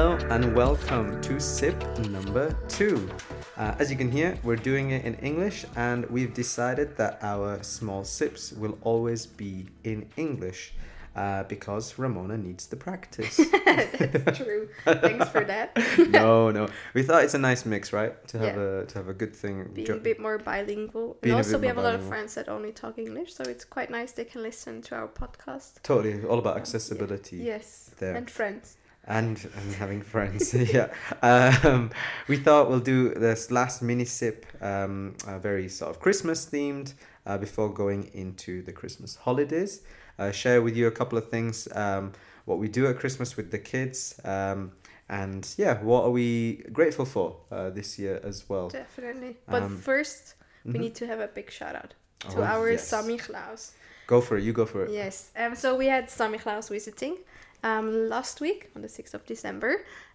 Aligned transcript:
Hello 0.00 0.16
and 0.30 0.56
welcome 0.56 1.20
to 1.20 1.38
sip 1.38 1.78
number 2.08 2.56
two. 2.68 3.06
Uh, 3.58 3.74
as 3.78 3.90
you 3.90 3.98
can 3.98 4.10
hear, 4.10 4.34
we're 4.42 4.56
doing 4.56 4.92
it 4.92 5.04
in 5.04 5.14
English, 5.16 5.66
and 5.76 6.06
we've 6.06 6.32
decided 6.32 6.96
that 6.96 7.18
our 7.20 7.62
small 7.62 8.02
sips 8.02 8.50
will 8.50 8.78
always 8.80 9.26
be 9.26 9.66
in 9.84 10.08
English 10.16 10.72
uh, 11.14 11.42
because 11.42 11.98
Ramona 11.98 12.38
needs 12.38 12.66
the 12.68 12.76
practice. 12.76 13.36
That's 13.66 14.38
true. 14.38 14.70
Thanks 14.86 15.28
for 15.28 15.44
that. 15.44 15.76
no, 16.08 16.50
no, 16.50 16.68
we 16.94 17.02
thought 17.02 17.22
it's 17.22 17.34
a 17.34 17.38
nice 17.38 17.66
mix, 17.66 17.92
right? 17.92 18.14
To 18.28 18.38
have 18.38 18.56
Yeah. 18.56 18.80
a 18.80 18.86
to 18.86 18.94
have 19.00 19.08
a 19.08 19.12
good 19.22 19.36
thing. 19.36 19.68
Being 19.74 19.86
Jo- 19.86 19.96
a 19.96 19.98
bit 19.98 20.18
more 20.18 20.38
bilingual. 20.38 21.18
Being 21.20 21.34
and 21.36 21.44
also, 21.44 21.58
we 21.58 21.66
have 21.66 21.76
a 21.76 21.82
lot 21.82 21.94
of 21.94 22.02
friends 22.08 22.36
that 22.36 22.48
only 22.48 22.72
talk 22.72 22.96
English, 22.96 23.34
so 23.34 23.42
it's 23.44 23.66
quite 23.66 23.90
nice 23.90 24.12
they 24.12 24.24
can 24.24 24.42
listen 24.42 24.80
to 24.80 24.94
our 24.94 25.08
podcast. 25.08 25.82
Totally, 25.82 26.24
all 26.24 26.38
about 26.38 26.52
Um, 26.52 26.56
yeah. 26.56 26.62
accessibility. 26.62 27.36
Yes. 27.36 27.90
there. 27.98 28.14
And 28.14 28.30
friends. 28.30 28.78
And 29.06 29.48
and 29.56 29.74
having 29.74 30.02
friends 30.02 30.54
yeah 30.72 30.88
um, 31.22 31.90
we 32.28 32.36
thought 32.36 32.68
we'll 32.68 32.80
do 32.80 33.08
this 33.14 33.50
last 33.50 33.82
mini 33.82 34.04
sip 34.04 34.46
um, 34.62 35.14
uh, 35.26 35.38
very 35.38 35.68
sort 35.68 35.90
of 35.90 36.00
christmas 36.00 36.46
themed 36.46 36.92
uh, 37.26 37.38
before 37.38 37.68
going 37.72 38.10
into 38.14 38.62
the 38.62 38.72
christmas 38.72 39.16
holidays 39.16 39.82
uh, 40.18 40.30
share 40.30 40.60
with 40.62 40.76
you 40.76 40.86
a 40.86 40.90
couple 40.90 41.16
of 41.16 41.28
things 41.30 41.66
um, 41.74 42.12
what 42.44 42.58
we 42.58 42.68
do 42.68 42.86
at 42.86 42.98
christmas 42.98 43.36
with 43.36 43.50
the 43.50 43.58
kids 43.58 44.20
um, 44.24 44.70
and 45.08 45.54
yeah 45.56 45.80
what 45.82 46.04
are 46.04 46.10
we 46.10 46.62
grateful 46.72 47.04
for 47.06 47.36
uh, 47.50 47.70
this 47.70 47.98
year 47.98 48.20
as 48.22 48.48
well 48.48 48.68
Definitely. 48.68 49.38
But 49.48 49.62
Um, 49.62 49.76
first, 49.78 50.34
we 50.64 50.72
mhm. 50.74 50.80
need 50.80 50.94
to 50.96 51.06
have 51.06 51.20
a 51.20 51.26
big 51.28 51.50
shout 51.50 51.74
out 51.74 51.94
to 52.30 52.38
Oh, 52.38 52.42
our 52.44 52.70
yes. 52.70 52.86
Sami 52.86 53.16
Klaus. 53.16 53.72
Go 54.14 54.20
for 54.26 54.34
it 54.38 54.42
you 54.48 54.52
go 54.62 54.66
for 54.72 54.80
it 54.84 54.90
Yes. 55.02 55.30
Um, 55.40 55.52
so 55.62 55.68
we 55.82 55.86
had 55.86 56.04
Sami 56.18 56.38
Klaus 56.44 56.68
visiting 56.68 57.14
um, 57.62 57.86
last 58.08 58.40
week 58.40 58.60
on 58.74 58.82
the 58.82 58.88
6th 58.88 59.14
of 59.14 59.22
December. 59.26 59.72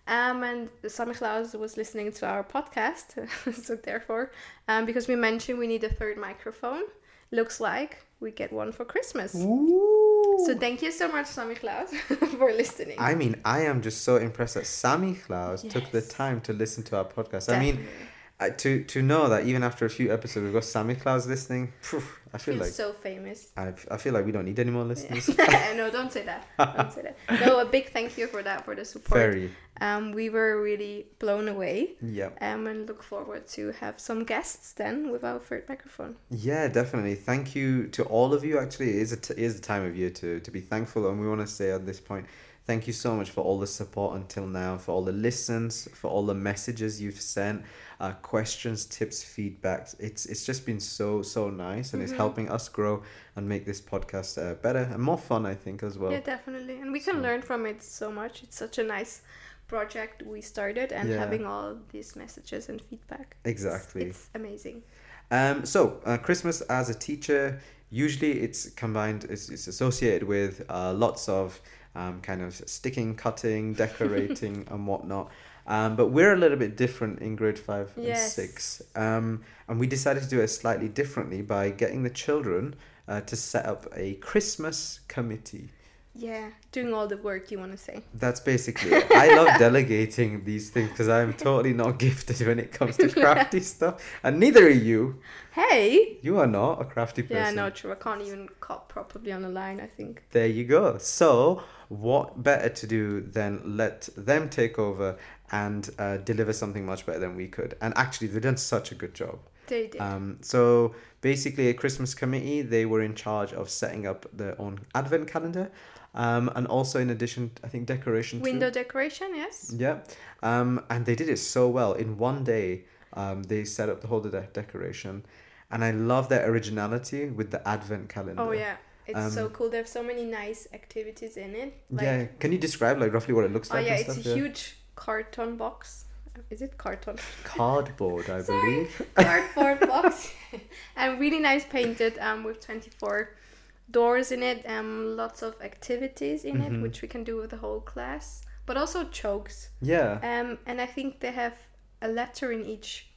Um, 0.08 0.44
and 0.44 0.70
Sami 0.88 1.14
Klaus 1.14 1.54
was 1.54 1.78
listening 1.78 2.12
to 2.20 2.24
our 2.28 2.44
podcast. 2.44 3.08
so 3.66 3.76
therefore, 3.76 4.32
um, 4.68 4.86
because 4.86 5.08
we 5.08 5.16
mentioned 5.16 5.58
we 5.58 5.68
need 5.68 5.84
a 5.84 5.90
third 5.90 6.18
microphone, 6.18 6.84
looks 7.32 7.60
like 7.60 7.92
we 8.20 8.32
get 8.32 8.54
one 8.54 8.72
for 8.72 8.86
Christmas. 8.86 9.36
Ooh. 9.36 10.44
So 10.46 10.52
thank 10.58 10.82
you 10.82 10.92
so 10.92 11.08
much, 11.08 11.28
Sami 11.28 11.56
Klaus, 11.56 11.90
for 12.38 12.52
listening. 12.54 12.98
I 13.00 13.16
mean, 13.16 13.34
I 13.44 13.62
am 13.62 13.82
just 13.82 14.04
so 14.04 14.18
impressed 14.18 14.56
that 14.56 14.68
Sammy 14.68 15.16
Klaus 15.16 15.64
took 15.64 15.92
the 15.92 16.02
time 16.02 16.42
to 16.42 16.54
listen 16.54 16.84
to 16.90 16.98
our 16.98 17.06
podcast. 17.06 17.52
I 17.56 17.60
mean, 17.60 17.76
Definitely. 17.76 18.15
I, 18.40 18.50
to 18.50 18.84
to 18.84 19.02
know 19.02 19.30
that 19.30 19.46
even 19.46 19.64
after 19.64 19.86
a 19.86 19.90
few 19.90 20.12
episodes 20.14 20.44
we've 20.44 20.54
got 20.54 20.66
Sammy 20.66 20.96
Klaus 20.96 21.26
listening, 21.26 21.72
phew, 21.82 22.04
I 22.34 22.38
feel 22.38 22.56
Feels 22.56 22.68
like 22.68 22.72
so 22.74 22.92
famous. 22.92 23.52
I, 23.56 23.74
I 23.90 23.96
feel 23.98 24.14
like 24.14 24.26
we 24.26 24.34
don't 24.34 24.44
need 24.46 24.60
any 24.60 24.72
more 24.72 24.84
listeners. 24.84 25.30
Yeah. 25.30 25.74
no, 25.78 25.90
don't 25.90 26.12
say 26.12 26.24
that. 26.26 26.46
Don't 26.58 26.92
say 26.92 27.04
that. 27.04 27.40
No, 27.46 27.60
a 27.60 27.66
big 27.66 27.92
thank 27.92 28.18
you 28.18 28.28
for 28.28 28.44
that, 28.44 28.66
for 28.66 28.76
the 28.76 28.84
support. 28.84 29.20
Very, 29.22 29.52
Um, 29.80 30.12
we 30.12 30.30
were 30.30 30.62
really 30.62 31.06
blown 31.20 31.48
away. 31.48 31.92
yeah, 32.02 32.30
Um, 32.42 32.68
and 32.68 32.86
look 32.90 33.04
forward 33.04 33.48
to 33.56 33.72
have 33.80 34.00
some 34.02 34.26
guests 34.26 34.74
then 34.74 35.12
with 35.12 35.24
our 35.24 35.40
third 35.40 35.64
microphone. 35.70 36.16
yeah, 36.30 36.68
definitely. 36.68 37.16
Thank 37.16 37.56
you 37.56 37.88
to 37.96 38.04
all 38.04 38.34
of 38.34 38.44
you. 38.44 38.60
Actually, 38.60 38.90
it 38.90 39.02
is 39.06 39.12
a 39.14 39.18
t- 39.18 39.34
it 39.34 39.40
is 39.50 39.58
a 39.60 39.62
time 39.62 39.84
of 39.86 39.96
year 39.96 40.10
to 40.22 40.40
to 40.42 40.52
be 40.52 40.60
thankful, 40.60 41.08
and 41.10 41.22
we 41.22 41.28
want 41.34 41.40
to 41.40 41.48
say 41.48 41.72
at 41.72 41.86
this 41.86 42.02
point, 42.02 42.26
thank 42.66 42.88
you 42.88 42.94
so 42.94 43.16
much 43.16 43.30
for 43.30 43.42
all 43.42 43.60
the 43.60 43.68
support 43.68 44.16
until 44.16 44.46
now, 44.48 44.78
for 44.78 44.92
all 44.94 45.04
the 45.04 45.12
listens, 45.12 45.88
for 45.94 46.10
all 46.10 46.26
the 46.26 46.34
messages 46.34 47.02
you've 47.02 47.22
sent, 47.22 47.64
uh, 48.00 48.12
questions, 48.22 48.86
tips, 48.86 49.24
feedbacks. 49.24 49.96
It's 50.00 50.26
it's 50.26 50.46
just 50.46 50.66
been 50.66 50.80
so 50.80 51.22
so 51.22 51.50
nice, 51.50 51.94
and 51.94 52.02
it's 52.04 52.12
Mhm. 52.14 52.18
helping 52.18 52.50
us 52.50 52.68
grow 52.70 53.04
and 53.36 53.48
make 53.48 53.66
this 53.66 53.82
podcast 53.82 54.38
uh, 54.38 54.56
better 54.56 54.84
and 54.94 55.02
more 55.02 55.18
fun. 55.18 55.46
I 55.46 55.56
think 55.56 55.84
as 55.84 55.98
well. 55.98 56.12
yeah, 56.12 56.22
definitely. 56.22 56.80
And 56.82 56.92
we 56.92 57.00
can 57.00 57.16
so- 57.16 57.22
learn 57.22 57.42
from 57.42 57.66
it 57.66 57.82
so 57.84 58.12
much. 58.12 58.44
It's 58.44 58.58
such 58.58 58.78
a 58.78 58.84
nice 58.84 59.22
project 59.68 60.22
we 60.24 60.42
started 60.42 60.92
and 60.92 61.10
Yeah. 61.10 61.18
having 61.18 61.44
all 61.46 61.78
these 61.92 62.16
messages 62.16 62.70
and 62.70 62.82
feedback. 62.82 63.36
It's- 63.44 63.52
Exactly. 63.56 64.04
It's, 64.06 64.30
amazing. 64.36 64.84
Um, 65.32 65.66
so 65.66 66.02
uh, 66.06 66.18
Christmas 66.18 66.62
as 66.62 66.90
a 66.90 66.94
teacher, 66.94 67.60
usually 67.90 68.42
it's 68.46 68.70
combined, 68.70 69.24
it's, 69.30 69.50
it's 69.50 69.68
associated 69.68 70.28
with 70.28 70.62
uh, 70.70 70.94
lots 70.94 71.28
of 71.28 71.60
um, 71.96 72.22
kind 72.22 72.42
of 72.42 72.54
sticking, 72.68 73.16
cutting, 73.16 73.74
decorating, 73.74 74.68
and 74.72 74.88
whatnot. 74.88 75.32
Um, 75.68 75.96
but 75.96 76.08
we're 76.08 76.34
a 76.34 76.38
little 76.38 76.58
bit 76.58 76.78
different 76.78 77.20
in 77.20 77.36
grade 77.36 77.58
five 77.58 77.92
and 77.98 78.18
six, 78.18 78.84
um, 78.96 79.42
and 79.68 79.80
we 79.80 79.88
decided 79.88 80.22
to 80.24 80.30
do 80.30 80.40
it 80.42 80.50
slightly 80.50 80.88
differently 80.88 81.42
by 81.42 81.72
getting 81.72 82.04
the 82.04 82.10
children 82.12 82.76
uh, 83.08 83.22
to 83.22 83.36
set 83.36 83.66
up 83.66 83.88
a 83.96 84.14
Christmas 84.16 85.00
committee. 85.08 85.70
Yeah, 86.18 86.52
doing 86.72 86.94
all 86.94 87.08
the 87.08 87.18
work 87.18 87.52
you 87.52 87.60
want 87.60 87.74
to 87.74 87.78
say. 87.78 88.02
That's 88.14 88.40
basically 88.40 88.92
it. 88.92 89.06
I 89.12 89.36
love 89.36 89.60
delegating 89.60 90.46
these 90.46 90.70
things 90.70 90.90
because 90.90 91.10
I'm 91.10 91.34
totally 91.34 91.74
not 91.74 92.00
gifted 92.00 92.46
when 92.48 92.58
it 92.58 92.72
comes 92.72 92.96
to 92.98 93.10
crafty 93.10 93.60
stuff, 93.60 94.02
and 94.24 94.40
neither 94.40 94.66
are 94.66 94.70
you. 94.70 95.20
Hey! 95.52 96.18
You 96.22 96.40
are 96.40 96.48
not 96.48 96.82
a 96.82 96.86
crafty 96.86 97.22
person. 97.22 97.36
Yeah, 97.36 97.52
no, 97.52 97.70
true. 97.70 97.92
I 97.92 97.96
can't 97.96 98.22
even 98.22 98.48
cut 98.62 98.88
properly 98.88 99.32
on 99.34 99.42
the 99.42 99.50
line, 99.50 99.82
I 99.82 99.88
think. 99.88 100.24
There 100.32 100.48
you 100.48 100.64
go. 100.64 100.98
So, 101.00 101.64
what 101.90 102.42
better 102.42 102.70
to 102.70 102.88
do 102.88 103.22
than 103.22 103.78
let 103.78 104.10
them 104.18 104.50
take 104.50 104.80
over 104.80 105.18
and 105.52 105.90
uh, 106.00 106.18
deliver 106.18 106.54
something 106.54 106.86
much 106.86 107.06
better 107.06 107.20
than 107.20 107.36
we 107.36 107.48
could? 107.48 107.76
And 107.82 107.94
actually, 107.98 108.28
they've 108.28 108.42
done 108.42 108.58
such 108.58 108.92
a 108.92 108.96
good 108.96 109.14
job. 109.14 109.40
They 109.68 109.88
did. 109.88 110.02
Um, 110.02 110.38
so, 110.42 110.96
basically, 111.22 111.70
a 111.70 111.74
Christmas 111.74 112.14
committee, 112.14 112.62
they 112.62 112.86
were 112.86 113.02
in 113.02 113.16
charge 113.16 113.54
of 113.54 113.70
setting 113.70 114.06
up 114.06 114.26
their 114.32 114.60
own 114.62 114.82
advent 114.94 115.28
calendar. 115.28 115.72
Um, 116.14 116.50
and 116.56 116.66
also, 116.68 117.00
in 117.00 117.10
addition, 117.10 117.52
I 117.64 117.68
think 117.68 117.88
decoration 117.88 118.40
too. 118.40 118.44
Window 118.44 118.70
decoration, 118.70 119.36
yes? 119.36 119.74
Yeah. 119.76 120.00
Um, 120.42 120.84
and 120.90 121.06
they 121.06 121.16
did 121.16 121.30
it 121.30 121.38
so 121.38 121.68
well. 121.68 121.94
In 121.94 122.18
one 122.18 122.44
day, 122.44 122.86
um, 123.14 123.44
they 123.44 123.66
set 123.66 123.90
up 123.90 124.02
the 124.02 124.08
whole 124.08 124.22
de- 124.22 124.48
decoration. 124.54 125.26
And 125.72 125.84
I 125.84 125.92
love 125.92 126.30
their 126.30 126.50
originality 126.50 127.30
with 127.30 127.52
the 127.52 127.68
advent 127.68 128.08
calendar. 128.08 128.42
Oh, 128.42 128.52
yeah. 128.52 128.78
It's 129.08 129.34
so 129.34 129.46
Um, 129.46 129.52
cool. 129.52 129.70
There's 129.70 129.90
so 129.90 130.04
many 130.04 130.24
nice 130.26 130.68
activities 130.74 131.38
in 131.38 131.56
it. 131.56 131.74
Like, 131.92 132.04
yeah. 132.04 132.26
Can 132.40 132.52
you 132.52 132.58
describe 132.58 133.00
like 133.00 133.14
roughly 133.14 133.34
what 133.34 133.46
it 133.46 133.54
looks 133.54 133.70
Oh 133.72 133.76
like? 133.76 133.86
yeah, 133.88 133.96
it's 133.96 134.14
stuff? 134.14 134.26
a 134.26 134.34
huge 134.36 134.78
carton 134.96 135.56
box. 135.58 136.06
Is 136.50 136.62
it 136.62 136.78
carton? 136.78 137.18
cardboard, 137.44 138.30
I 138.30 138.42
believe. 138.42 139.02
Cardboard 139.16 139.80
box, 139.88 140.34
and 140.98 141.20
really 141.20 141.40
nice 141.40 141.66
painted. 141.66 142.18
Um, 142.20 142.44
with 142.44 142.60
twenty 142.60 142.90
four 143.00 143.30
doors 143.90 144.32
in 144.32 144.44
it. 144.44 144.66
Um, 144.68 145.16
lots 145.16 145.42
of 145.44 145.54
activities 145.62 146.44
in 146.44 146.58
Mhm. 146.58 146.66
it, 146.68 146.82
which 146.82 147.02
we 147.02 147.08
can 147.08 147.24
do 147.24 147.38
with 147.38 147.52
the 147.52 147.58
whole 147.58 147.80
class. 147.80 148.42
But 148.66 148.76
also 148.78 149.04
chokes. 149.06 149.70
Yeah. 149.82 150.20
Um, 150.24 150.58
and 150.66 150.82
I 150.82 150.88
think 150.88 151.20
they 151.20 151.32
have 151.32 151.54
a 152.02 152.08
letter 152.08 152.52
in 152.52 152.66
each 152.66 153.08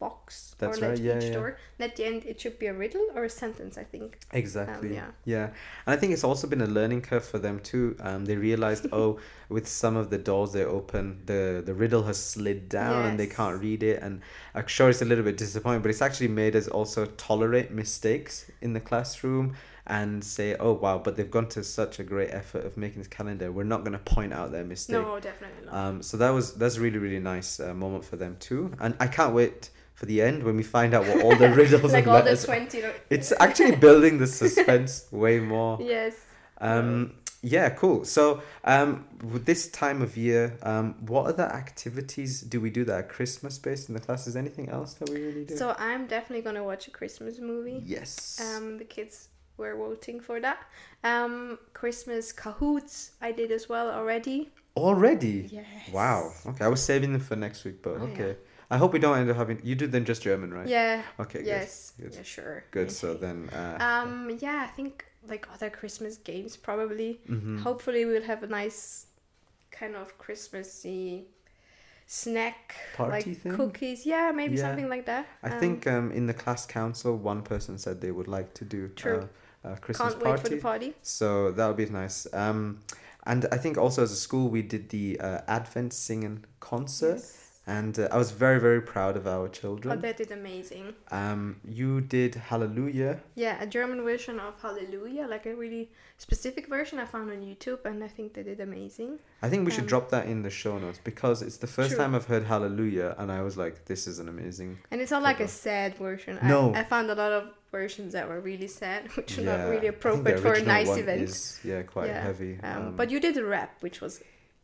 box 0.00 0.56
That's 0.58 0.78
or 0.78 0.80
right, 0.80 0.90
letter 0.90 1.02
yeah, 1.02 1.18
each 1.18 1.24
yeah. 1.24 1.32
door. 1.34 1.56
And 1.78 1.90
at 1.90 1.96
the 1.96 2.04
end, 2.06 2.24
it 2.24 2.40
should 2.40 2.58
be 2.58 2.66
a 2.66 2.74
riddle 2.74 3.06
or 3.14 3.24
a 3.24 3.30
sentence. 3.30 3.78
I 3.78 3.84
think. 3.84 4.18
Exactly. 4.32 4.94
yeah. 4.94 5.10
yeah. 5.24 5.46
And 5.86 5.94
I 5.94 5.96
think 5.96 6.12
it's 6.12 6.24
also 6.24 6.48
been 6.48 6.62
a 6.62 6.66
learning 6.66 7.02
curve 7.02 7.24
for 7.24 7.38
them 7.38 7.60
too. 7.60 7.96
Um, 8.00 8.24
they 8.24 8.36
realized, 8.36 8.86
oh, 8.92 9.20
with 9.48 9.68
some 9.68 9.96
of 9.96 10.10
the 10.10 10.18
doors 10.18 10.52
they 10.52 10.64
open, 10.64 11.22
the 11.26 11.62
the 11.64 11.74
riddle 11.74 12.02
has 12.04 12.18
slid 12.18 12.68
down 12.68 13.06
and 13.06 13.20
they 13.20 13.26
can't 13.28 13.60
read 13.60 13.82
it. 13.82 14.02
And 14.02 14.22
I'm 14.54 14.66
sure 14.66 14.88
it's 14.90 15.02
a 15.02 15.04
little 15.04 15.24
bit 15.24 15.36
disappointing, 15.36 15.82
but 15.82 15.90
it's 15.90 16.02
actually 16.02 16.28
made 16.28 16.56
us 16.56 16.66
also 16.66 17.06
tolerate 17.06 17.70
mistakes 17.70 18.50
in 18.60 18.72
the 18.72 18.80
classroom 18.80 19.54
and 19.86 20.22
say, 20.22 20.56
oh 20.60 20.72
wow, 20.72 20.98
but 20.98 21.16
they've 21.16 21.30
gone 21.30 21.48
to 21.48 21.64
such 21.64 21.98
a 21.98 22.04
great 22.04 22.30
effort 22.30 22.64
of 22.64 22.76
making 22.76 22.98
this 22.98 23.08
calendar. 23.08 23.50
We're 23.50 23.64
not 23.64 23.80
going 23.80 23.92
to 23.92 23.98
point 23.98 24.32
out 24.32 24.52
their 24.52 24.64
mistake. 24.64 25.02
No, 25.02 25.18
definitely 25.18 25.66
not. 25.66 25.74
Um, 25.74 26.02
so 26.02 26.16
that 26.16 26.30
was 26.30 26.54
that's 26.54 26.76
a 26.76 26.80
really 26.80 26.98
really 26.98 27.18
nice 27.18 27.60
uh, 27.60 27.74
moment 27.74 28.04
for 28.04 28.16
them 28.16 28.36
too, 28.38 28.72
and 28.80 28.96
I 29.00 29.08
can't 29.08 29.34
wait 29.34 29.70
for 30.00 30.06
the 30.06 30.22
end 30.22 30.42
when 30.42 30.56
we 30.56 30.62
find 30.62 30.94
out 30.94 31.06
what 31.06 31.20
all 31.24 31.36
the 31.36 31.50
riddles 31.50 31.92
like 31.92 32.04
and 32.04 32.08
all 32.12 32.18
the 32.22 32.30
letters. 32.30 32.44
twenty. 32.44 32.82
It's 33.10 33.32
actually 33.38 33.76
building 33.76 34.16
the 34.18 34.26
suspense 34.42 34.92
way 35.24 35.40
more. 35.40 35.78
Yes. 35.80 36.14
Um, 36.58 37.12
yeah, 37.42 37.68
cool. 37.70 38.04
So 38.04 38.42
um, 38.64 39.06
with 39.32 39.44
this 39.44 39.68
time 39.70 40.00
of 40.00 40.16
year, 40.16 40.58
um, 40.62 40.94
what 41.12 41.26
other 41.26 41.44
activities 41.44 42.40
do 42.52 42.60
we 42.60 42.70
do 42.70 42.82
that 42.84 42.94
are 43.00 43.02
Christmas 43.02 43.58
based 43.58 43.88
in 43.88 43.94
the 43.94 44.00
class? 44.00 44.26
Is 44.26 44.36
anything 44.36 44.68
else 44.70 44.94
that 44.94 45.08
we 45.10 45.20
really 45.28 45.44
do? 45.44 45.56
So 45.56 45.74
I'm 45.78 46.06
definitely 46.06 46.42
gonna 46.42 46.64
watch 46.64 46.88
a 46.88 46.90
Christmas 46.90 47.38
movie. 47.38 47.82
yes. 47.84 48.40
Um, 48.56 48.78
the 48.78 48.84
kids 48.84 49.28
were 49.58 49.76
voting 49.76 50.18
for 50.20 50.40
that. 50.40 50.58
Um, 51.04 51.58
Christmas 51.74 52.32
Kahoots 52.32 53.10
I 53.20 53.32
did 53.32 53.50
as 53.52 53.68
well 53.68 53.90
already. 53.90 54.48
Already. 54.76 55.48
Yes. 55.50 55.66
Wow. 55.92 56.32
Okay, 56.46 56.64
I 56.64 56.68
was 56.68 56.82
saving 56.82 57.12
them 57.12 57.20
for 57.20 57.36
next 57.36 57.64
week, 57.64 57.82
but 57.82 57.96
Oh, 58.00 58.06
yeah. 58.06 58.32
Okay. 58.70 58.74
I 58.74 58.78
hope 58.78 58.92
we 58.92 58.98
don't 58.98 59.18
end 59.18 59.30
up 59.30 59.36
having. 59.36 59.60
You 59.64 59.74
do 59.74 59.86
them 59.86 60.04
just 60.04 60.22
German, 60.22 60.52
right? 60.54 60.68
Yeah. 60.68 61.02
Okay. 61.18 61.42
yes. 61.44 61.92
Good. 61.96 62.04
Good. 62.10 62.14
Yeah, 62.16 62.22
sure. 62.22 62.64
Good. 62.70 62.90
So 62.92 63.14
then. 63.14 63.48
Uh, 63.50 63.76
Um, 63.80 64.30
yeah, 64.40 64.66
I 64.68 64.70
think 64.76 65.04
like 65.28 65.46
other 65.54 65.70
Christmas 65.70 66.16
games 66.18 66.56
probably. 66.56 67.20
mhm. 67.28 67.60
Hopefully 67.60 68.04
we'll 68.04 68.22
have 68.32 68.42
a 68.42 68.46
nice 68.46 69.06
kind 69.70 69.94
of 69.96 70.16
Christmassy 70.18 71.26
snack 72.06 72.74
Party 72.96 73.12
like 73.30 73.38
thing? 73.42 73.52
cookies. 73.56 74.06
Yeah, 74.06 74.32
maybe 74.34 74.56
Yeah. 74.56 74.62
something 74.62 74.88
like 74.88 75.06
that. 75.06 75.26
I 75.42 75.50
Um, 75.50 75.60
think 75.60 75.86
um, 75.86 76.10
in 76.12 76.26
the 76.26 76.34
class 76.34 76.66
council, 76.66 77.16
one 77.16 77.42
person 77.42 77.78
said 77.78 78.00
they 78.00 78.10
would 78.10 78.28
like 78.28 78.52
to 78.54 78.64
do 78.64 78.88
True. 78.88 79.28
uh, 79.64 79.68
a 79.72 79.76
Christmas 79.76 80.14
can't 80.14 80.24
wait 80.24 80.40
for 80.40 80.48
the 80.48 80.56
party. 80.56 80.94
So 81.02 81.52
that 81.52 81.66
would 81.68 81.76
be 81.76 81.86
nice. 81.86 82.26
Um, 82.32 82.80
And 83.26 83.44
I 83.52 83.58
think 83.58 83.76
also 83.76 84.02
as 84.02 84.10
a 84.12 84.16
school 84.16 84.48
we 84.48 84.62
did 84.62 84.88
the 84.88 85.20
uh, 85.20 85.40
Advent 85.46 85.92
singing 85.92 86.44
concert, 86.58 87.16
Yes. 87.20 87.49
And 87.76 87.94
uh, 87.98 88.08
I 88.14 88.16
was 88.22 88.30
very 88.44 88.60
very 88.68 88.82
proud 88.94 89.14
of 89.20 89.24
our 89.34 89.44
Oh, 89.46 89.48
children. 89.60 90.00
they 90.06 90.14
did 90.22 90.30
amazing. 90.40 90.86
Um, 91.20 91.42
you 91.80 91.90
did 92.16 92.32
Hallelujah. 92.50 93.14
Yeah, 93.44 93.54
a 93.66 93.66
German 93.76 93.98
version 94.10 94.36
of 94.46 94.52
Hallelujah, 94.64 95.26
like 95.34 95.46
a 95.52 95.54
really 95.64 95.84
specific 96.26 96.64
version 96.76 96.96
I 97.04 97.06
found 97.14 97.26
on 97.34 97.40
YouTube, 97.50 97.80
and 97.90 97.98
I 98.08 98.10
think 98.16 98.26
they 98.34 98.44
did 98.50 98.60
amazing. 98.68 99.10
I 99.46 99.48
think 99.50 99.60
we 99.68 99.72
should 99.76 99.88
Um, 99.88 99.94
drop 99.94 100.06
that 100.14 100.24
in 100.32 100.38
the 100.46 100.50
show 100.62 100.74
notes 100.84 101.00
because 101.10 101.38
it's 101.46 101.58
the 101.64 101.70
first 101.76 101.90
True. 101.90 102.00
time 102.00 102.12
I've 102.16 102.26
heard 102.32 102.44
Hallelujah, 102.54 103.10
and 103.20 103.28
I 103.38 103.40
was 103.48 103.54
like, 103.64 103.74
"This 103.90 104.02
is 104.10 104.16
an 104.22 104.28
amazing." 104.34 104.70
And 104.90 104.98
it's 105.02 105.12
not 105.16 105.22
like 105.30 105.40
a 105.48 105.50
sad 105.68 105.90
version. 106.08 106.32
No. 106.54 106.60
I, 106.74 106.80
I 106.80 106.84
found 106.94 107.06
a 107.10 107.18
lot 107.24 107.32
of 107.38 107.42
versions 107.78 108.10
that 108.16 108.24
were 108.30 108.40
really 108.50 108.70
sad, 108.82 109.00
which 109.16 109.30
are 109.38 109.42
Yeah, 109.42 109.50
not 109.56 109.60
really 109.72 109.88
I 109.88 109.92
think 109.92 110.02
the 110.02 110.08
appropriate 110.34 110.40
for 110.46 110.54
a 110.54 110.64
nice 110.76 110.94
event. 111.04 111.22
Is, 111.22 111.60
yeah, 111.70 111.80
quite 111.94 112.08
Yeah, 112.10 112.20
heavy. 112.28 112.52
Um, 112.68 112.96
but 112.98 113.06
you 113.12 113.18
did 113.26 113.34
a 113.44 113.44
rap, 113.56 113.70
which 113.86 113.98
was 114.04 114.14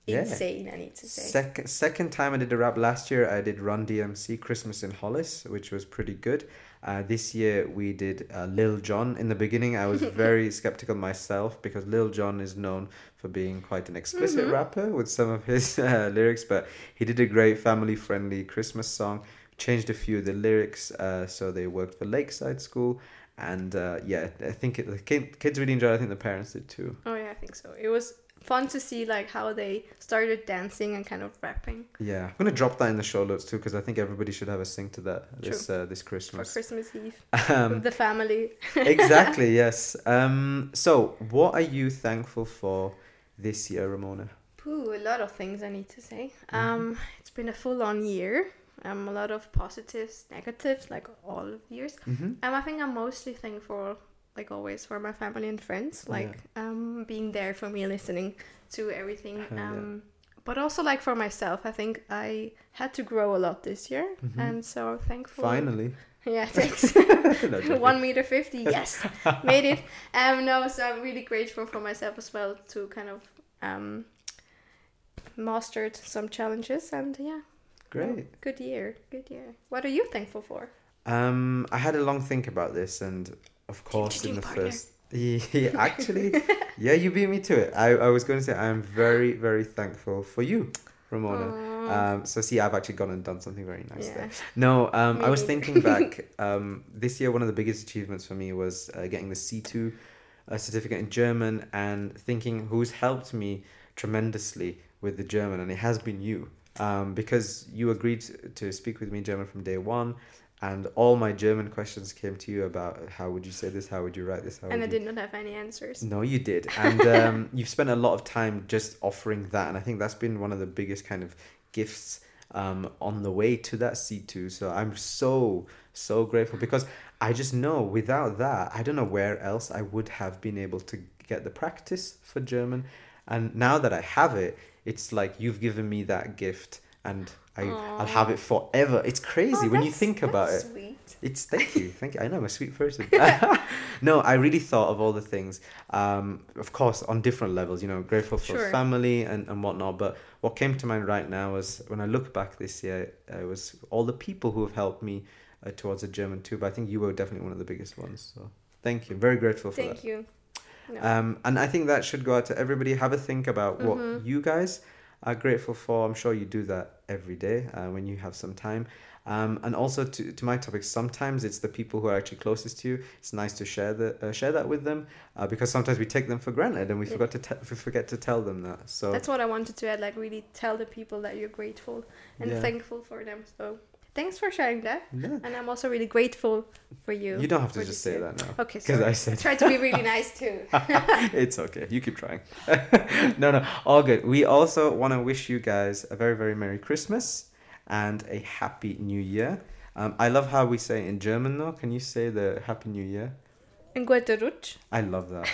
Yeah. 0.07 0.21
insane, 0.21 0.71
I 0.73 0.77
need 0.77 0.95
to 0.97 1.07
say. 1.09 1.23
Second 1.23 1.69
second 1.69 2.11
time 2.13 2.33
I 2.33 2.37
did 2.37 2.53
a 2.53 2.57
rap 2.57 2.77
last 2.79 3.11
year, 3.11 3.29
I 3.29 3.41
did 3.41 3.59
Run 3.61 3.85
DMC 3.87 4.39
Christmas 4.41 4.83
in 4.85 4.93
Hollis, 4.93 5.45
which 5.45 5.73
was 5.73 5.85
pretty 5.85 6.15
good. 6.15 6.49
Uh, 6.83 7.03
this 7.03 7.35
year 7.35 7.67
we 7.69 7.93
did 7.93 8.31
uh, 8.33 8.45
Lil 8.47 8.79
Jon. 8.79 9.17
In 9.17 9.29
the 9.29 9.35
beginning, 9.35 9.77
I 9.77 9.87
was 9.87 10.03
very 10.27 10.51
skeptical 10.53 10.95
myself 10.95 11.61
because 11.61 11.85
Lil 11.87 12.11
Jon 12.11 12.41
is 12.41 12.57
known 12.57 12.89
for 13.17 13.27
being 13.29 13.61
quite 13.61 13.89
an 13.89 13.97
explicit 13.97 14.45
Mhm. 14.47 14.53
rapper 14.53 14.87
with 14.91 15.09
some 15.11 15.29
of 15.31 15.45
his 15.45 15.77
uh, 15.81 16.11
lyrics, 16.15 16.45
but 16.45 16.69
he 16.95 17.05
did 17.05 17.19
a 17.19 17.27
great 17.27 17.59
family 17.59 17.97
friendly 17.97 18.45
Christmas 18.45 18.87
song. 18.87 19.23
Changed 19.59 19.91
a 19.91 19.95
few 19.95 20.19
of 20.19 20.25
the 20.27 20.35
lyrics 20.35 20.93
uh, 20.93 21.27
so 21.27 21.51
they 21.51 21.67
worked 21.67 21.95
for 21.99 22.05
Lakeside 22.05 22.61
School. 22.61 23.01
And 23.39 23.75
uh, 23.75 23.99
yeah, 24.07 24.29
I 24.41 24.53
think 24.53 24.79
it, 24.79 24.87
the 24.87 24.99
kids 24.99 25.59
really 25.59 25.73
enjoyed 25.73 25.93
it. 25.93 25.95
I 25.95 25.99
think 25.99 26.11
the 26.11 26.17
parents 26.17 26.53
did 26.53 26.69
too. 26.69 26.97
Oh 27.05 27.15
yeah, 27.17 27.31
I 27.31 27.35
think 27.35 27.57
so. 27.57 27.75
It 27.79 27.89
was 27.89 28.15
fun 28.41 28.69
to 28.69 28.79
see 28.79 29.05
like 29.05 29.29
how 29.31 29.53
they 29.53 29.85
started 29.99 30.47
dancing 30.47 30.95
and 30.95 31.05
kind 31.05 31.23
of 31.23 31.33
rapping 31.43 31.85
Yeah, 31.99 32.27
I'm 32.27 32.35
gonna 32.39 32.53
drop 32.53 32.79
that 32.79 32.91
in 32.91 32.97
the 32.97 33.03
show 33.03 33.25
notes 33.25 33.45
too 33.45 33.57
because 33.57 33.75
I 33.75 33.81
think 33.81 33.99
everybody 33.99 34.33
should 34.33 34.49
have 34.49 34.61
a 34.61 34.65
sing 34.65 34.89
to 34.91 35.01
that 35.03 35.41
this 35.41 35.69
uh, 35.69 35.87
this 35.87 36.03
for 36.03 36.11
Christmas. 36.11 36.53
Christmas 36.53 36.95
Eve 36.95 37.17
Um, 37.49 37.73
with 37.73 37.83
the 37.83 37.91
family. 37.91 38.53
exactly. 38.77 39.55
Yes. 39.55 39.97
Um. 40.07 40.71
So, 40.75 41.17
what 41.31 41.55
are 41.55 41.61
you 41.79 41.91
thankful 41.91 42.45
for 42.45 42.95
this 43.39 43.71
year, 43.71 43.89
Ramona? 43.89 44.29
Pooh, 44.57 44.95
a 44.95 44.99
lot 44.99 45.21
of 45.21 45.31
things 45.33 45.63
I 45.63 45.69
need 45.69 45.89
to 45.91 46.01
say. 46.01 46.33
Mm-hmm. 46.53 46.57
Um, 46.57 46.99
it's 47.21 47.31
been 47.31 47.49
a 47.49 47.53
full-on 47.53 48.05
year. 48.05 48.53
Um, 48.85 49.09
a 49.09 49.13
lot 49.13 49.31
of 49.31 49.51
positives, 49.53 50.25
negatives, 50.31 50.91
like 50.91 51.09
all 51.27 51.47
of 51.55 51.61
the 51.69 51.75
years. 51.75 51.97
Mm-hmm. 52.07 52.33
Um, 52.43 52.55
I 52.55 52.61
think 52.61 52.83
I'm 52.83 52.95
mostly 52.95 53.33
thankful, 53.33 53.97
like 54.37 54.51
always, 54.51 54.85
for 54.87 54.99
my 55.01 55.13
family 55.13 55.49
and 55.49 55.61
friends, 55.61 56.09
like 56.09 56.39
um, 56.57 57.05
being 57.09 57.33
there 57.33 57.55
for 57.55 57.69
me, 57.69 57.87
listening 57.87 58.35
to 58.73 58.91
everything. 58.91 59.37
Hell 59.39 59.49
yeah. 59.59 59.71
Um, 59.71 60.03
but 60.45 60.59
also 60.59 60.83
like 60.83 61.01
for 61.03 61.15
myself, 61.17 61.61
I 61.65 61.73
think 61.73 62.03
I 62.11 62.53
had 62.73 62.93
to 62.95 63.03
grow 63.03 63.35
a 63.37 63.39
lot 63.39 63.63
this 63.63 63.91
year, 63.91 64.07
Mhm. 64.23 64.39
and 64.39 64.65
so 64.65 64.89
I'm 64.93 64.99
thankful. 64.99 65.43
Finally. 65.45 65.95
Yeah, 66.29 66.47
thanks. 66.59 66.93
One 67.91 68.01
meter 68.01 68.25
fifty, 68.25 68.59
yes, 68.65 69.07
made 69.45 69.65
it. 69.65 69.81
Um, 70.13 70.45
no, 70.45 70.67
so 70.69 70.83
I'm 70.83 71.01
really 71.01 71.23
grateful 71.23 71.67
for 71.67 71.81
myself 71.81 72.19
as 72.19 72.33
well 72.35 72.57
to 72.73 72.89
kind 72.89 73.09
of 73.09 73.21
um 73.63 74.05
mastered 75.37 75.97
some 75.97 76.29
challenges, 76.29 76.93
and 76.93 77.17
yeah, 77.19 77.41
Great. 77.91 78.41
good 78.41 78.61
year, 78.61 78.97
good 79.11 79.31
year. 79.31 79.55
What 79.69 79.85
are 79.85 79.89
you 79.89 80.05
thankful 80.13 80.43
for? 80.43 80.69
Um. 81.07 81.67
I 81.71 81.79
had 81.79 81.95
a 81.95 82.03
long 82.03 82.21
think 82.21 82.49
about 82.49 82.75
this, 82.75 83.01
and 83.03 83.31
of 83.69 83.85
course, 83.85 84.25
in 84.25 84.37
the 84.37 84.43
partner. 84.43 84.65
first. 84.65 84.89
Yeah, 85.13 85.71
actually, 85.79 86.33
yeah, 86.77 86.95
you 86.95 87.13
beat 87.13 87.29
me 87.29 87.39
to 87.39 87.55
it. 87.55 87.73
I, 87.77 87.91
I 87.91 88.09
was 88.09 88.25
going 88.25 88.41
to 88.41 88.45
say 88.45 88.55
I'm 88.55 88.83
very 88.83 89.35
very 89.35 89.63
thankful 89.63 90.25
for 90.25 90.43
you, 90.43 90.73
Ramona. 91.11 91.47
Aw. 91.47 92.15
Um, 92.15 92.27
so 92.27 92.41
see, 92.41 92.59
I've 92.59 92.75
actually 92.75 92.97
gone 92.97 93.11
and 93.11 93.23
done 93.23 93.41
something 93.41 93.65
very 93.65 93.87
nice 93.95 94.09
yeah. 94.09 94.15
there. 94.15 94.31
No, 94.57 94.91
um, 94.93 95.23
I 95.23 95.31
was 95.31 95.43
thinking 95.45 95.81
back. 95.81 96.27
Um, 96.39 96.85
this 96.93 97.21
year, 97.21 97.31
one 97.31 97.41
of 97.41 97.47
the 97.47 97.55
biggest 97.55 97.83
achievements 97.85 98.27
for 98.27 98.35
me 98.35 98.53
was 98.53 98.91
uh, 98.95 99.07
getting 99.07 99.31
the 99.31 99.37
C 99.37 99.61
two 99.61 99.93
uh, 100.51 100.59
certificate 100.59 100.99
in 100.99 101.09
German, 101.09 101.69
and 101.73 102.13
thinking 102.19 102.67
who's 102.67 102.91
helped 102.91 103.33
me 103.33 103.63
tremendously 103.95 104.79
with 105.01 105.17
the 105.17 105.25
German, 105.25 105.61
and 105.61 105.71
it 105.71 105.79
has 105.79 105.99
been 106.01 106.21
you, 106.21 106.51
um, 106.79 107.15
because 107.15 107.67
you 107.73 107.91
agreed 107.91 108.23
to, 108.23 108.49
to 108.49 108.73
speak 108.73 108.99
with 109.01 109.13
me 109.13 109.19
in 109.19 109.25
German 109.25 109.47
from 109.47 109.63
day 109.63 109.79
one. 109.79 110.17
And 110.63 110.87
all 110.95 111.17
my 111.17 111.33
German 111.33 111.69
questions 111.69 112.15
came 112.15 112.37
to 112.37 112.51
you 112.51 112.65
about 112.65 113.11
how 113.11 113.31
would 113.31 113.45
you 113.45 113.53
say 113.53 113.69
this, 113.69 113.89
how 113.89 114.03
would 114.03 114.17
you 114.17 114.25
write 114.25 114.43
this, 114.43 114.59
how 114.59 114.69
and 114.69 114.81
I 114.83 114.87
you 114.87 114.91
did 114.91 115.03
not 115.03 115.17
have 115.19 115.35
any 115.35 115.53
answers. 115.53 116.03
no, 116.03 116.23
you 116.23 116.39
did, 116.39 116.67
and 116.79 117.01
um, 117.07 117.51
you've 117.53 117.69
spent 117.69 117.91
a 117.91 117.97
lot 117.97 118.15
of 118.15 118.25
time 118.25 118.65
just 118.67 118.97
offering 119.03 119.49
that, 119.51 119.69
and 119.69 119.77
I 119.77 119.81
think 119.81 119.99
that's 119.99 120.15
been 120.15 120.41
one 120.41 120.53
of 120.53 120.59
the 120.59 120.67
biggest 120.67 121.05
kind 121.05 121.23
of 121.23 121.37
gifts 121.73 122.21
um, 122.53 122.91
on 123.03 123.23
the 123.23 123.31
way 123.31 123.57
to 123.57 123.77
that 123.77 123.99
C 123.99 124.21
two. 124.21 124.49
So 124.49 124.71
I'm 124.71 124.97
so 124.97 125.67
so 125.93 126.25
grateful 126.25 126.59
because 126.59 126.87
I 127.21 127.35
just 127.35 127.53
know 127.53 127.83
without 127.83 128.39
that, 128.39 128.73
I 128.75 128.83
don't 128.83 128.97
know 128.97 129.05
where 129.05 129.39
else 129.41 129.71
I 129.71 129.83
would 129.83 130.09
have 130.09 130.41
been 130.41 130.57
able 130.57 130.81
to 130.81 130.99
get 131.29 131.45
the 131.45 131.51
practice 131.51 132.17
for 132.23 132.41
German, 132.41 132.87
and 133.29 133.55
now 133.55 133.77
that 133.77 133.93
I 133.93 134.01
have 134.01 134.37
it, 134.37 134.59
it's 134.87 135.13
like 135.13 135.35
you've 135.39 135.61
given 135.61 135.87
me 135.87 136.05
that 136.05 136.37
gift, 136.37 136.81
and 137.11 137.31
I 137.57 137.63
I'll 137.99 138.07
have 138.07 138.29
it 138.31 138.39
forever. 138.39 139.03
It's 139.05 139.21
crazy 139.21 139.67
Oh, 139.67 139.71
when 139.71 139.83
you 139.83 139.91
think 139.91 140.23
about 140.23 140.51
it. 140.51 140.61
Sweet. 140.61 140.99
It's 141.23 141.45
thank 141.47 141.75
you, 141.77 141.89
thank 141.91 142.15
you. 142.15 142.21
I 142.21 142.29
know 142.29 142.37
I'm 142.37 142.45
a 142.45 142.49
sweet 142.49 142.75
person. 142.77 143.09
no, 144.03 144.21
I 144.21 144.35
really 144.35 144.59
thought 144.59 144.89
of 144.91 145.01
all 145.01 145.13
the 145.13 145.23
things. 145.35 145.61
Um, 145.91 146.43
of 146.57 146.73
course, 146.73 147.03
on 147.03 147.23
different 147.23 147.55
levels. 147.55 147.81
You 147.83 147.89
know, 147.89 148.03
grateful 148.03 148.39
for 148.39 148.45
Sure. 148.59 148.71
family 148.71 149.23
and 149.25 149.49
and 149.49 149.63
whatnot. 149.63 149.99
But 149.99 150.17
what 150.43 150.57
came 150.57 150.77
to 150.77 150.87
mind 150.87 151.07
right 151.07 151.29
now 151.29 151.55
was 151.55 151.83
when 151.89 152.01
I 152.01 152.07
look 152.07 152.33
back 152.35 152.59
this 152.59 152.83
year, 152.85 153.13
uh, 153.33 153.39
it 153.41 153.47
was 153.47 153.77
all 153.91 154.05
the 154.05 154.19
people 154.29 154.51
who 154.53 154.63
have 154.67 154.75
helped 154.75 155.03
me 155.03 155.25
uh, 155.65 155.71
towards 155.77 156.03
a 156.03 156.09
German 156.09 156.43
too. 156.43 156.59
But 156.59 156.67
I 156.67 156.71
think 156.71 156.91
you 156.91 157.01
were 157.01 157.13
definitely 157.13 157.45
one 157.49 157.53
of 157.53 157.59
the 157.59 157.65
biggest 157.73 157.97
ones. 157.97 158.33
So 158.35 158.51
thank 158.83 159.09
you. 159.09 159.17
Very 159.17 159.37
grateful 159.37 159.71
for 159.71 159.83
Thank 159.83 160.05
you. 160.05 160.27
No. 160.93 161.01
Um, 161.03 161.39
and 161.45 161.59
I 161.59 161.67
think 161.67 161.87
that 161.89 162.05
should 162.05 162.25
go 162.25 162.37
out 162.37 162.47
to 162.47 162.59
everybody. 162.59 162.95
Have 162.95 163.13
a 163.13 163.19
think 163.19 163.47
about 163.49 163.81
what 163.81 163.99
Mhm. 163.99 164.25
you 164.25 164.41
guys 164.41 164.81
are 165.27 165.35
grateful 165.35 165.75
for. 165.75 166.07
I'm 166.07 166.15
sure 166.15 166.33
you 166.33 166.47
do 166.47 166.63
that 166.65 167.01
every 167.09 167.37
day 167.37 167.69
uh, 167.75 167.87
when 167.87 168.07
you 168.07 168.17
have 168.17 168.35
some 168.35 168.55
time. 168.55 168.87
Um, 169.27 169.59
and 169.65 169.75
also 169.75 170.05
to, 170.05 170.33
to 170.33 170.45
my 170.45 170.57
topic, 170.57 170.85
sometimes 170.85 171.43
it's 171.43 171.59
the 171.59 171.69
people 171.69 172.01
who 172.01 172.07
are 172.07 172.17
actually 172.17 172.39
closest 172.39 172.79
to 172.81 172.89
you. 172.89 173.03
It's 173.19 173.33
nice 173.33 173.53
to 173.55 173.65
share 173.65 173.93
the 173.93 174.17
uh, 174.29 174.31
share 174.31 174.53
that 174.53 174.69
with 174.69 174.85
them 174.85 175.09
uh, 175.37 175.49
because 175.49 175.69
sometimes 175.69 175.99
we 175.99 176.07
take 176.07 176.29
them 176.29 176.39
for 176.39 176.53
granted 176.53 176.91
and 176.91 177.01
we 177.01 177.07
forgot 177.07 177.33
to 177.33 177.41
te- 177.41 177.57
we 177.69 177.77
forget 177.77 178.07
to 178.09 178.17
tell 178.17 178.41
them 178.41 178.63
that. 178.63 178.89
So 178.89 179.11
That's 179.11 179.27
what 179.27 179.41
I 179.41 179.47
wanted 179.47 179.77
to 179.79 179.89
add. 179.89 179.99
Like, 179.99 180.17
really 180.17 180.45
tell 180.55 180.77
the 180.77 180.87
people 180.87 181.21
that 181.23 181.37
you're 181.37 181.49
grateful 181.49 182.05
and 182.39 182.51
Yeah. 182.53 182.61
thankful 182.61 183.03
for 183.03 183.25
them. 183.25 183.43
So, 183.59 183.79
thanks 184.17 184.39
for 184.39 184.51
sharing 184.51 184.81
that. 184.89 185.03
yeah, 185.13 185.39
And 185.45 185.55
I'm 185.59 185.69
also 185.69 185.87
really 185.89 186.07
grateful 186.17 186.65
for 187.05 187.13
you. 187.13 187.33
you 187.43 187.47
don't 187.47 187.61
have 187.61 187.73
to 187.79 187.85
just 187.85 188.03
say 188.03 188.19
that 188.19 188.35
now. 188.43 188.63
Okay, 188.65 188.81
Because. 188.81 189.01
I 189.03 189.13
said 189.13 189.39
Try 189.39 189.55
to 189.63 189.69
be 189.69 189.79
really 189.87 190.03
nice 190.15 190.37
too. 190.41 190.57
it's 191.43 191.59
okay. 191.67 191.87
You 191.91 192.01
keep 192.01 192.17
trying. 192.17 192.41
no, 193.39 193.51
no, 193.53 193.61
all 193.85 194.03
good. 194.03 194.25
We 194.35 194.45
also 194.45 194.83
want 194.93 195.13
to 195.15 195.21
wish 195.31 195.49
you 195.53 195.59
guys 195.61 196.07
a 196.11 196.17
very, 196.17 196.35
very 196.43 196.55
Merry 196.63 196.79
Christmas 196.79 197.51
and 197.87 198.25
a 198.29 198.39
Happy 198.61 198.97
New 198.99 199.21
Year. 199.21 199.63
Um, 199.95 200.15
I 200.19 200.29
love 200.29 200.47
how 200.51 200.67
we 200.67 200.79
say 200.79 201.07
in 201.11 201.21
German, 201.21 201.59
though. 201.59 201.73
Can 201.73 201.91
you 201.93 202.01
say 202.01 202.29
the 202.31 202.49
Happy 202.67 202.89
New 202.91 203.05
Year? 203.05 203.29
In 203.95 204.05
guter 204.05 204.37
Rutsch. 204.37 204.77
I 204.93 205.01
love 205.01 205.31
that. 205.31 205.47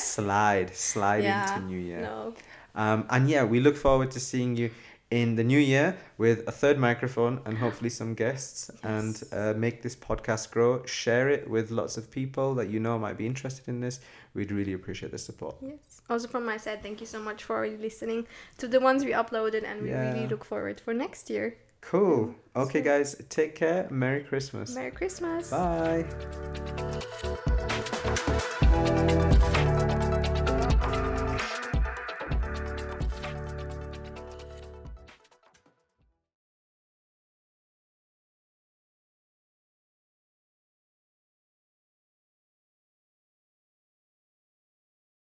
slide, 0.00 0.74
slide 0.76 1.24
Yeah, 1.24 1.54
into 1.56 1.66
New 1.66 1.78
Year. 1.78 2.02
No. 2.02 2.34
Um, 2.74 3.06
and 3.10 3.28
yeah, 3.28 3.44
we 3.44 3.58
look 3.60 3.76
forward 3.76 4.10
to 4.12 4.20
seeing 4.20 4.56
you 4.56 4.70
in 5.12 5.36
the 5.36 5.44
new 5.44 5.58
year 5.58 5.94
with 6.16 6.48
a 6.48 6.50
third 6.50 6.78
microphone 6.78 7.38
and 7.44 7.58
hopefully 7.58 7.90
some 7.90 8.14
guests 8.14 8.70
and 8.82 9.22
uh, 9.30 9.52
make 9.54 9.82
this 9.82 9.94
podcast 9.94 10.50
grow. 10.50 10.82
Share 10.86 11.28
it 11.28 11.50
with 11.50 11.70
lots 11.70 11.98
of 11.98 12.10
people 12.10 12.54
that 12.54 12.70
you 12.70 12.80
know 12.80 12.98
might 12.98 13.18
be 13.18 13.26
interested 13.26 13.68
in 13.68 13.80
this. 13.80 14.00
We'd 14.34 14.50
really 14.50 14.72
appreciate 14.72 15.12
the 15.12 15.18
support. 15.18 15.56
Yes. 15.60 16.00
Also 16.08 16.28
from 16.28 16.46
my 16.46 16.56
side, 16.56 16.82
thank 16.82 17.00
you 17.00 17.06
so 17.06 17.20
much 17.20 17.44
for 17.44 17.68
listening 17.68 18.26
to 18.56 18.66
the 18.66 18.80
ones 18.80 19.04
we 19.04 19.12
uploaded, 19.12 19.64
and 19.64 19.82
we 19.82 19.92
really 19.92 20.26
look 20.26 20.44
forward 20.46 20.80
for 20.80 20.94
next 20.94 21.28
year. 21.28 21.58
Cool. 21.82 22.34
Okay, 22.56 22.80
guys, 22.80 23.14
take 23.28 23.54
care. 23.54 23.88
Merry 23.90 24.24
Christmas. 24.24 24.74
Merry 24.74 24.92
Christmas. 24.92 25.50
Bye. 25.50 26.06